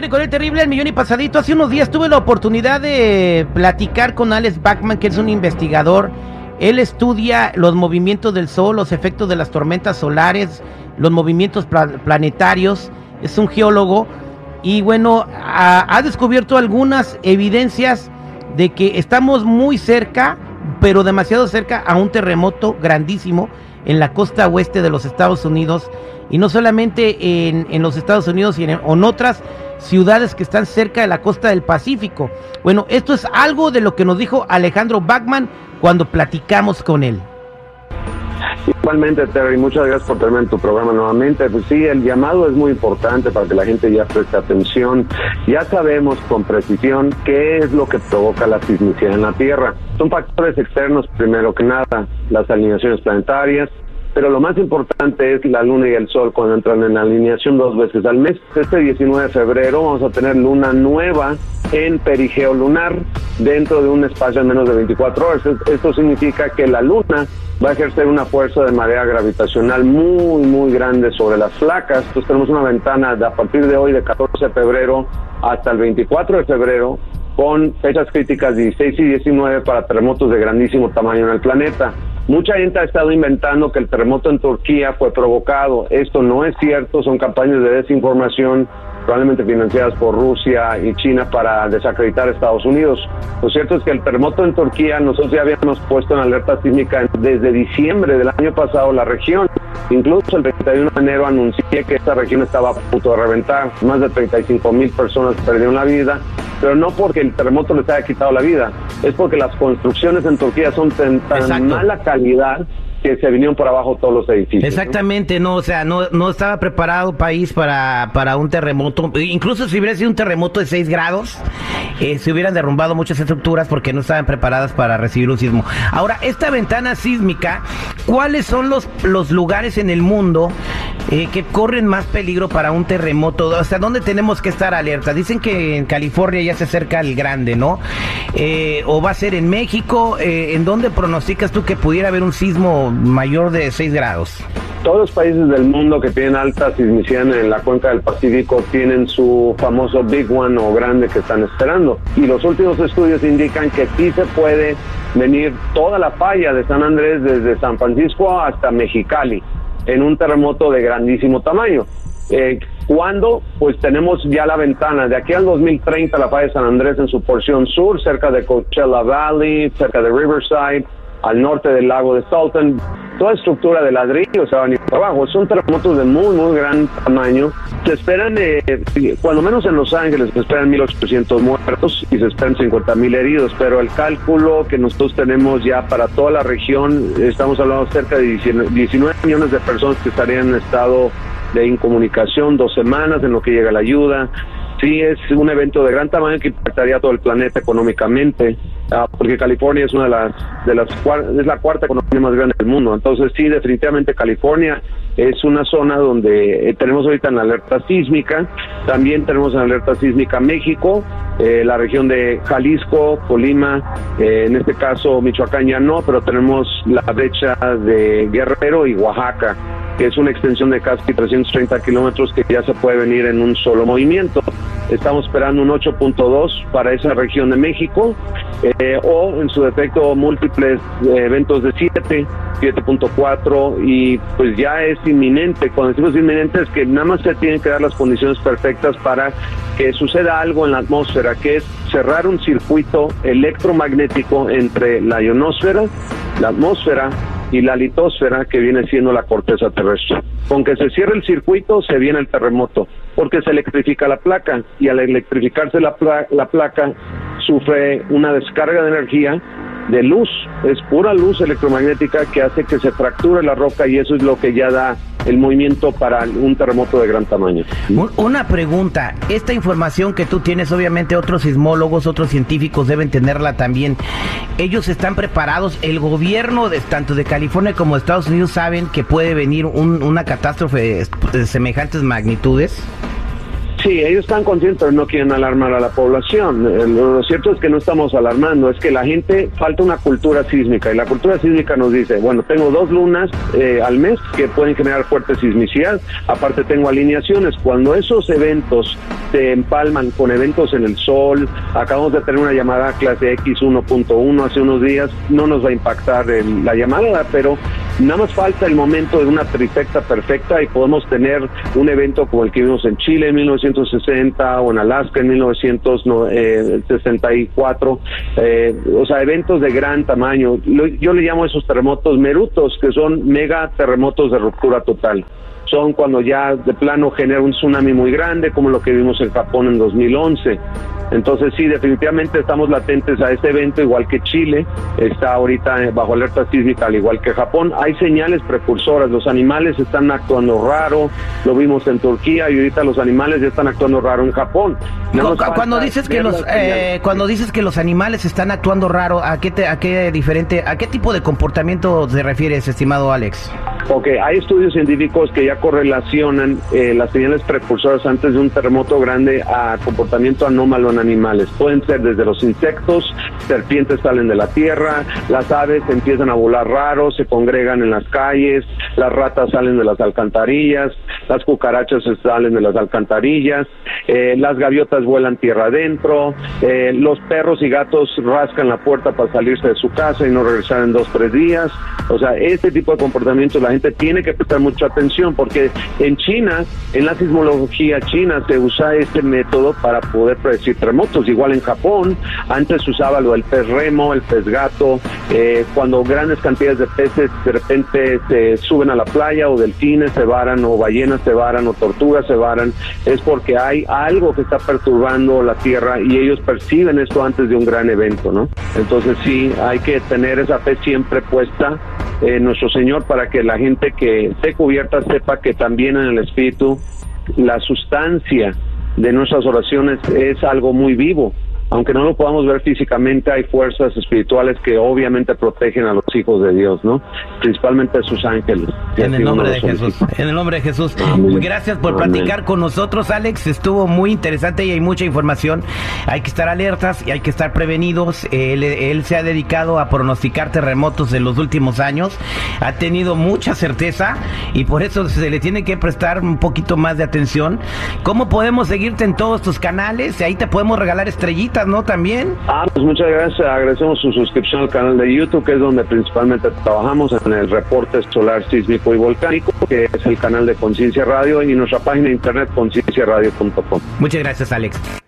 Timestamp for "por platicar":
431.78-432.44